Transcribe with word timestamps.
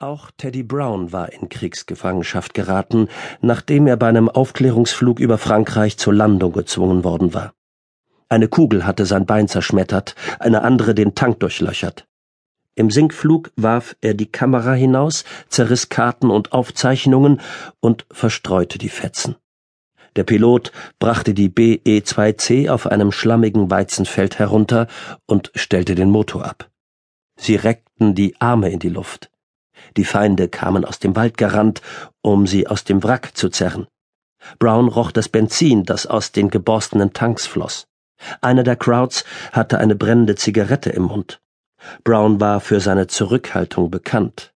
Auch 0.00 0.32
Teddy 0.36 0.64
Brown 0.64 1.12
war 1.12 1.32
in 1.32 1.48
Kriegsgefangenschaft 1.48 2.52
geraten, 2.52 3.08
nachdem 3.40 3.86
er 3.86 3.96
bei 3.96 4.08
einem 4.08 4.28
Aufklärungsflug 4.28 5.20
über 5.20 5.38
Frankreich 5.38 5.98
zur 5.98 6.12
Landung 6.12 6.52
gezwungen 6.52 7.04
worden 7.04 7.32
war. 7.32 7.54
Eine 8.28 8.48
Kugel 8.48 8.86
hatte 8.86 9.06
sein 9.06 9.24
Bein 9.24 9.46
zerschmettert, 9.46 10.16
eine 10.40 10.62
andere 10.62 10.96
den 10.96 11.14
Tank 11.14 11.38
durchlöchert. 11.38 12.08
Im 12.74 12.90
Sinkflug 12.90 13.52
warf 13.54 13.94
er 14.00 14.14
die 14.14 14.26
Kamera 14.26 14.72
hinaus, 14.72 15.24
zerriss 15.48 15.88
Karten 15.90 16.28
und 16.28 16.52
Aufzeichnungen 16.52 17.40
und 17.78 18.04
verstreute 18.10 18.78
die 18.78 18.88
Fetzen. 18.88 19.36
Der 20.16 20.24
Pilot 20.24 20.72
brachte 20.98 21.34
die 21.34 21.48
BE-2C 21.48 22.68
auf 22.68 22.88
einem 22.88 23.12
schlammigen 23.12 23.70
Weizenfeld 23.70 24.40
herunter 24.40 24.88
und 25.26 25.52
stellte 25.54 25.94
den 25.94 26.10
Motor 26.10 26.46
ab. 26.46 26.68
Sie 27.36 27.54
reckten 27.54 28.16
die 28.16 28.40
Arme 28.40 28.70
in 28.70 28.80
die 28.80 28.88
Luft. 28.88 29.30
Die 29.96 30.04
Feinde 30.04 30.48
kamen 30.48 30.84
aus 30.84 30.98
dem 30.98 31.16
Wald 31.16 31.36
gerannt, 31.36 31.82
um 32.22 32.46
sie 32.46 32.66
aus 32.66 32.84
dem 32.84 33.02
Wrack 33.02 33.36
zu 33.36 33.48
zerren. 33.48 33.86
Brown 34.58 34.88
roch 34.88 35.10
das 35.10 35.28
Benzin, 35.28 35.84
das 35.84 36.06
aus 36.06 36.32
den 36.32 36.50
geborstenen 36.50 37.12
Tanks 37.12 37.46
floss. 37.46 37.86
Einer 38.40 38.62
der 38.62 38.76
Crowds 38.76 39.24
hatte 39.52 39.78
eine 39.78 39.94
brennende 39.94 40.34
Zigarette 40.34 40.90
im 40.90 41.04
Mund. 41.04 41.40
Brown 42.02 42.40
war 42.40 42.60
für 42.60 42.80
seine 42.80 43.06
Zurückhaltung 43.06 43.90
bekannt. 43.90 44.52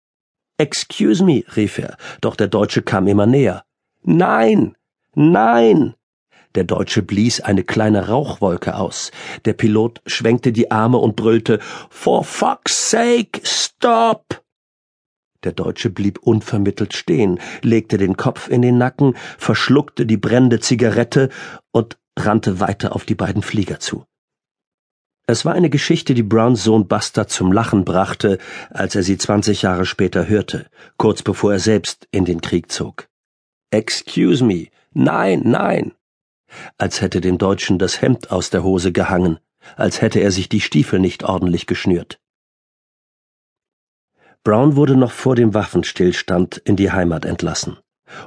Excuse 0.59 1.23
me, 1.23 1.45
rief 1.57 1.79
er, 1.79 1.97
doch 2.21 2.37
der 2.37 2.49
Deutsche 2.49 2.83
kam 2.83 3.07
immer 3.09 3.27
näher. 3.27 3.65
Nein, 4.03 4.77
nein! 5.15 5.95
Der 6.55 6.65
Deutsche 6.65 7.03
blies 7.03 7.41
eine 7.41 7.65
kleine 7.65 8.09
Rauchwolke 8.09 8.77
aus. 8.77 9.11
Der 9.45 9.53
Pilot 9.53 10.01
schwenkte 10.07 10.53
die 10.53 10.71
Arme 10.71 10.97
und 10.97 11.15
brüllte 11.15 11.59
For 11.91 12.25
fuck's 12.25 12.91
sake, 12.91 13.41
stop! 13.45 14.43
Der 15.47 15.53
Deutsche 15.53 15.91
blieb 15.91 16.19
unvermittelt 16.19 16.93
stehen, 16.93 17.39
legte 17.63 17.99
den 17.99 18.17
Kopf 18.17 18.49
in 18.49 18.63
den 18.63 18.79
Nacken, 18.79 19.15
verschluckte 19.39 20.05
die 20.05 20.17
brennende 20.17 20.59
Zigarette 20.59 21.29
und 21.71 21.99
rannte 22.19 22.59
weiter 22.59 22.97
auf 22.97 23.05
die 23.05 23.15
beiden 23.15 23.43
Flieger 23.43 23.79
zu. 23.79 24.05
Es 25.29 25.45
war 25.45 25.55
eine 25.55 25.71
Geschichte, 25.71 26.15
die 26.15 26.25
Browns 26.25 26.65
Sohn 26.65 26.89
Buster 26.89 27.29
zum 27.29 27.53
Lachen 27.53 27.85
brachte, 27.85 28.39
als 28.71 28.97
er 28.97 29.05
sie 29.05 29.19
zwanzig 29.19 29.63
Jahre 29.63 29.87
später 29.87 30.27
hörte, 30.27 30.67
kurz 30.97 31.23
bevor 31.23 31.53
er 31.53 31.61
selbst 31.61 32.09
in 32.11 32.25
den 32.25 32.41
Krieg 32.41 32.73
zog. 32.73 33.07
Excuse 33.71 34.43
me. 34.43 34.67
Nein, 34.95 35.43
nein. 35.45 35.93
Als 36.77 37.01
hätte 37.03 37.21
dem 37.21 37.39
Deutschen 37.39 37.79
das 37.79 38.03
Hemd 38.03 38.33
aus 38.33 38.51
der 38.51 38.65
Hose 38.65 38.91
gehangen, 38.91 39.39
als 39.77 40.03
hätte 40.03 40.19
er 40.19 40.33
sich 40.33 40.49
die 40.49 40.61
Stiefel 40.61 40.99
nicht 40.99 41.23
ordentlich 41.23 41.69
geschnürt. 41.69 42.19
Brown 44.47 44.77
wurde 44.77 44.95
noch 44.95 45.11
vor 45.11 45.35
dem 45.35 45.55
Waffenstillstand 45.55 46.59
in 46.59 46.77
die 46.77 46.93
Heimat 46.93 47.25
entlassen 47.25 47.79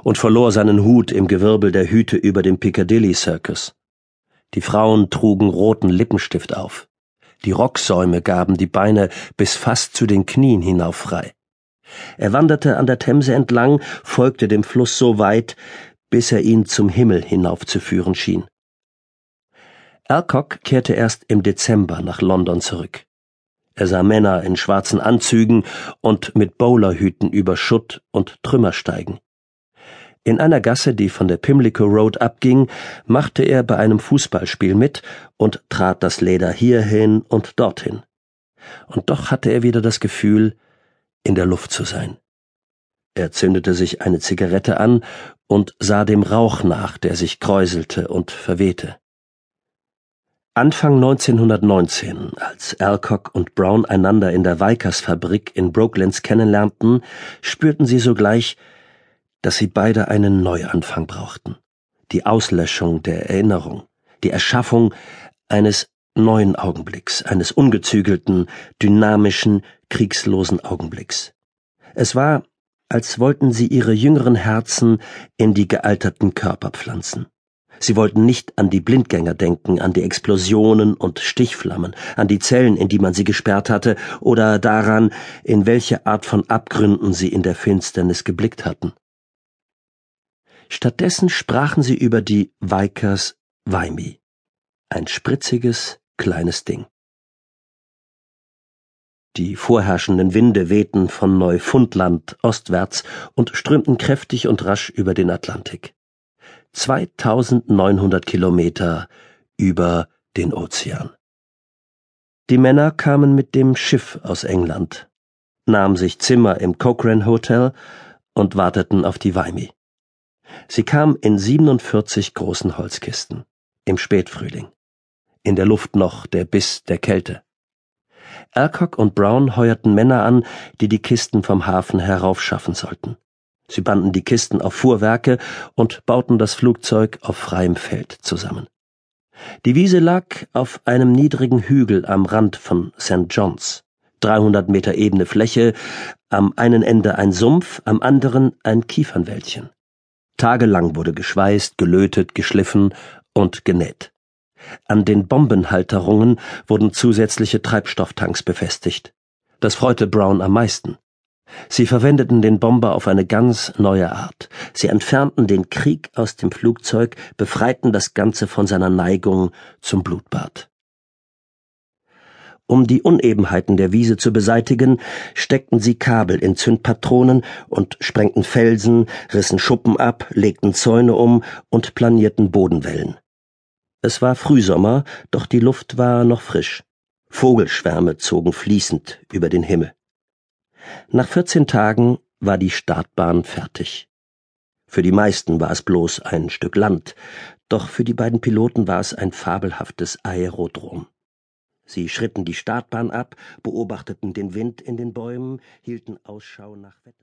und 0.02 0.18
verlor 0.18 0.52
seinen 0.52 0.84
Hut 0.84 1.12
im 1.12 1.28
Gewirbel 1.28 1.72
der 1.72 1.90
Hüte 1.90 2.18
über 2.18 2.42
dem 2.42 2.58
Piccadilly 2.58 3.14
Circus. 3.14 3.72
Die 4.52 4.60
Frauen 4.60 5.08
trugen 5.08 5.48
roten 5.48 5.88
Lippenstift 5.88 6.54
auf. 6.54 6.88
Die 7.46 7.52
Rocksäume 7.52 8.20
gaben 8.20 8.58
die 8.58 8.66
Beine 8.66 9.08
bis 9.38 9.56
fast 9.56 9.96
zu 9.96 10.04
den 10.04 10.26
Knien 10.26 10.60
hinauf 10.60 10.96
frei. 10.96 11.32
Er 12.18 12.34
wanderte 12.34 12.76
an 12.76 12.84
der 12.84 12.98
Themse 12.98 13.32
entlang, 13.32 13.80
folgte 14.04 14.46
dem 14.46 14.62
Fluss 14.62 14.98
so 14.98 15.16
weit, 15.16 15.56
bis 16.10 16.32
er 16.32 16.42
ihn 16.42 16.66
zum 16.66 16.90
Himmel 16.90 17.24
hinaufzuführen 17.24 18.14
schien. 18.14 18.44
Alcock 20.04 20.60
kehrte 20.64 20.92
erst 20.92 21.24
im 21.28 21.42
Dezember 21.42 22.02
nach 22.02 22.20
London 22.20 22.60
zurück. 22.60 23.06
Er 23.74 23.86
sah 23.86 24.02
Männer 24.02 24.42
in 24.42 24.56
schwarzen 24.56 25.00
Anzügen 25.00 25.64
und 26.00 26.34
mit 26.34 26.58
Bowlerhüten 26.58 27.30
über 27.30 27.56
Schutt 27.56 28.02
und 28.10 28.42
Trümmer 28.42 28.72
steigen. 28.72 29.20
In 30.22 30.38
einer 30.38 30.60
Gasse, 30.60 30.94
die 30.94 31.08
von 31.08 31.28
der 31.28 31.38
Pimlico 31.38 31.84
Road 31.84 32.20
abging, 32.20 32.68
machte 33.06 33.42
er 33.42 33.62
bei 33.62 33.76
einem 33.76 33.98
Fußballspiel 33.98 34.74
mit 34.74 35.02
und 35.38 35.62
trat 35.70 36.02
das 36.02 36.20
Leder 36.20 36.52
hierhin 36.52 37.22
und 37.22 37.58
dorthin. 37.58 38.02
Und 38.86 39.08
doch 39.08 39.30
hatte 39.30 39.50
er 39.50 39.62
wieder 39.62 39.80
das 39.80 39.98
Gefühl, 39.98 40.56
in 41.24 41.34
der 41.34 41.46
Luft 41.46 41.72
zu 41.72 41.84
sein. 41.84 42.18
Er 43.14 43.32
zündete 43.32 43.74
sich 43.74 44.02
eine 44.02 44.20
Zigarette 44.20 44.78
an 44.78 45.02
und 45.46 45.74
sah 45.78 46.04
dem 46.04 46.22
Rauch 46.22 46.62
nach, 46.62 46.98
der 46.98 47.16
sich 47.16 47.40
kräuselte 47.40 48.08
und 48.08 48.30
verwehte. 48.30 48.99
Anfang 50.60 50.96
1919, 50.96 52.32
als 52.36 52.78
Alcock 52.80 53.30
und 53.32 53.54
Brown 53.54 53.86
einander 53.86 54.30
in 54.30 54.44
der 54.44 54.60
Weikers-Fabrik 54.60 55.52
in 55.54 55.72
Brooklands 55.72 56.20
kennenlernten, 56.20 57.02
spürten 57.40 57.86
sie 57.86 57.98
sogleich, 57.98 58.58
dass 59.40 59.56
sie 59.56 59.68
beide 59.68 60.08
einen 60.08 60.42
Neuanfang 60.42 61.06
brauchten. 61.06 61.56
Die 62.12 62.26
Auslöschung 62.26 63.02
der 63.02 63.30
Erinnerung, 63.30 63.84
die 64.22 64.28
Erschaffung 64.28 64.92
eines 65.48 65.86
neuen 66.14 66.56
Augenblicks, 66.56 67.22
eines 67.22 67.52
ungezügelten, 67.52 68.50
dynamischen, 68.82 69.62
kriegslosen 69.88 70.62
Augenblicks. 70.62 71.32
Es 71.94 72.14
war, 72.14 72.42
als 72.90 73.18
wollten 73.18 73.54
sie 73.54 73.68
ihre 73.68 73.92
jüngeren 73.94 74.34
Herzen 74.34 75.00
in 75.38 75.54
die 75.54 75.68
gealterten 75.68 76.34
Körper 76.34 76.68
pflanzen. 76.68 77.28
Sie 77.82 77.96
wollten 77.96 78.26
nicht 78.26 78.58
an 78.58 78.68
die 78.68 78.80
Blindgänger 78.80 79.32
denken, 79.32 79.80
an 79.80 79.94
die 79.94 80.02
Explosionen 80.02 80.92
und 80.94 81.18
Stichflammen, 81.18 81.96
an 82.14 82.28
die 82.28 82.38
Zellen, 82.38 82.76
in 82.76 82.88
die 82.88 82.98
man 82.98 83.14
sie 83.14 83.24
gesperrt 83.24 83.70
hatte, 83.70 83.96
oder 84.20 84.58
daran, 84.58 85.14
in 85.44 85.64
welche 85.64 86.04
Art 86.04 86.26
von 86.26 86.48
Abgründen 86.50 87.14
sie 87.14 87.28
in 87.28 87.42
der 87.42 87.54
Finsternis 87.54 88.24
geblickt 88.24 88.66
hatten. 88.66 88.92
Stattdessen 90.68 91.30
sprachen 91.30 91.82
sie 91.82 91.96
über 91.96 92.20
die 92.20 92.52
Weikers 92.60 93.38
Weimi. 93.64 94.20
Ein 94.90 95.06
spritziges, 95.06 96.00
kleines 96.18 96.64
Ding. 96.64 96.86
Die 99.36 99.56
vorherrschenden 99.56 100.34
Winde 100.34 100.68
wehten 100.68 101.08
von 101.08 101.38
Neufundland 101.38 102.36
ostwärts 102.42 103.04
und 103.34 103.50
strömten 103.54 103.96
kräftig 103.96 104.48
und 104.48 104.64
rasch 104.64 104.90
über 104.90 105.14
den 105.14 105.30
Atlantik. 105.30 105.94
2900 106.72 108.24
Kilometer 108.24 109.08
über 109.56 110.08
den 110.36 110.52
Ozean. 110.52 111.10
Die 112.48 112.58
Männer 112.58 112.90
kamen 112.90 113.34
mit 113.34 113.54
dem 113.54 113.76
Schiff 113.76 114.18
aus 114.22 114.44
England, 114.44 115.08
nahmen 115.66 115.96
sich 115.96 116.18
Zimmer 116.18 116.60
im 116.60 116.78
Cochrane 116.78 117.26
Hotel 117.26 117.72
und 118.34 118.56
warteten 118.56 119.04
auf 119.04 119.18
die 119.18 119.34
Weimi. 119.34 119.70
Sie 120.68 120.82
kam 120.82 121.16
in 121.20 121.38
47 121.38 122.34
großen 122.34 122.76
Holzkisten, 122.78 123.44
im 123.84 123.98
Spätfrühling. 123.98 124.68
In 125.42 125.56
der 125.56 125.66
Luft 125.66 125.96
noch 125.96 126.26
der 126.26 126.44
Biss 126.44 126.84
der 126.84 126.98
Kälte. 126.98 127.42
Alcock 128.52 128.98
und 128.98 129.14
Brown 129.14 129.56
heuerten 129.56 129.94
Männer 129.94 130.24
an, 130.24 130.44
die 130.80 130.88
die 130.88 131.00
Kisten 131.00 131.42
vom 131.42 131.66
Hafen 131.66 132.00
heraufschaffen 132.00 132.74
sollten. 132.74 133.16
Sie 133.70 133.80
banden 133.80 134.12
die 134.12 134.24
Kisten 134.24 134.60
auf 134.60 134.74
Fuhrwerke 134.74 135.38
und 135.74 136.04
bauten 136.04 136.38
das 136.38 136.54
Flugzeug 136.54 137.18
auf 137.22 137.36
freiem 137.36 137.76
Feld 137.76 138.12
zusammen. 138.20 138.66
Die 139.64 139.74
Wiese 139.74 140.00
lag 140.00 140.24
auf 140.52 140.80
einem 140.84 141.12
niedrigen 141.12 141.60
Hügel 141.60 142.04
am 142.04 142.26
Rand 142.26 142.56
von 142.56 142.92
St. 142.98 143.26
John's. 143.30 143.84
300 144.20 144.68
Meter 144.68 144.94
ebene 144.96 145.24
Fläche, 145.24 145.72
am 146.28 146.52
einen 146.56 146.82
Ende 146.82 147.16
ein 147.16 147.32
Sumpf, 147.32 147.80
am 147.86 148.02
anderen 148.02 148.52
ein 148.62 148.86
Kiefernwäldchen. 148.86 149.70
Tagelang 150.36 150.94
wurde 150.94 151.14
geschweißt, 151.14 151.78
gelötet, 151.78 152.34
geschliffen 152.34 152.94
und 153.32 153.64
genäht. 153.64 154.12
An 154.86 155.06
den 155.06 155.26
Bombenhalterungen 155.26 156.38
wurden 156.66 156.92
zusätzliche 156.92 157.62
Treibstofftanks 157.62 158.42
befestigt. 158.42 159.14
Das 159.60 159.74
freute 159.74 160.06
Brown 160.06 160.42
am 160.42 160.52
meisten. 160.52 160.98
Sie 161.68 161.86
verwendeten 161.86 162.42
den 162.42 162.58
Bomber 162.58 162.94
auf 162.94 163.08
eine 163.08 163.24
ganz 163.26 163.72
neue 163.78 164.12
Art. 164.12 164.48
Sie 164.72 164.88
entfernten 164.88 165.46
den 165.46 165.70
Krieg 165.70 166.10
aus 166.14 166.36
dem 166.36 166.50
Flugzeug, 166.52 167.16
befreiten 167.36 167.92
das 167.92 168.14
Ganze 168.14 168.46
von 168.46 168.66
seiner 168.66 168.90
Neigung 168.90 169.50
zum 169.80 170.02
Blutbad. 170.02 170.70
Um 172.70 172.86
die 172.86 173.02
Unebenheiten 173.02 173.76
der 173.76 173.90
Wiese 173.90 174.16
zu 174.16 174.32
beseitigen, 174.32 175.00
steckten 175.34 175.80
sie 175.80 175.96
Kabel 175.96 176.38
in 176.38 176.54
Zündpatronen 176.54 177.44
und 177.68 177.96
sprengten 177.98 178.44
Felsen, 178.44 179.06
rissen 179.34 179.58
Schuppen 179.58 179.96
ab, 179.96 180.26
legten 180.30 180.72
Zäune 180.72 181.14
um 181.14 181.42
und 181.68 181.96
planierten 181.96 182.52
Bodenwellen. 182.52 183.16
Es 184.02 184.22
war 184.22 184.36
Frühsommer, 184.36 185.02
doch 185.32 185.46
die 185.46 185.58
Luft 185.58 185.98
war 185.98 186.22
noch 186.22 186.42
frisch. 186.42 186.84
Vogelschwärme 187.28 188.18
zogen 188.18 188.52
fließend 188.52 189.20
über 189.32 189.48
den 189.48 189.64
Himmel. 189.64 189.92
Nach 191.08 191.28
vierzehn 191.28 191.66
Tagen 191.66 192.18
war 192.40 192.58
die 192.58 192.70
Startbahn 192.70 193.44
fertig. 193.44 194.08
Für 194.86 195.02
die 195.02 195.12
meisten 195.12 195.60
war 195.60 195.70
es 195.70 195.82
bloß 195.82 196.20
ein 196.20 196.50
Stück 196.50 196.74
Land, 196.76 197.14
doch 197.68 197.88
für 197.88 198.04
die 198.04 198.14
beiden 198.14 198.40
Piloten 198.40 198.88
war 198.88 199.00
es 199.00 199.14
ein 199.14 199.32
fabelhaftes 199.32 200.18
Aerodrom. 200.24 201.06
Sie 201.84 202.08
schritten 202.08 202.44
die 202.44 202.54
Startbahn 202.54 203.10
ab, 203.10 203.36
beobachteten 203.62 204.32
den 204.32 204.54
Wind 204.54 204.80
in 204.80 204.96
den 204.96 205.12
Bäumen, 205.12 205.60
hielten 205.82 206.18
Ausschau 206.24 206.76
nach 206.76 207.04
Wetter. 207.04 207.16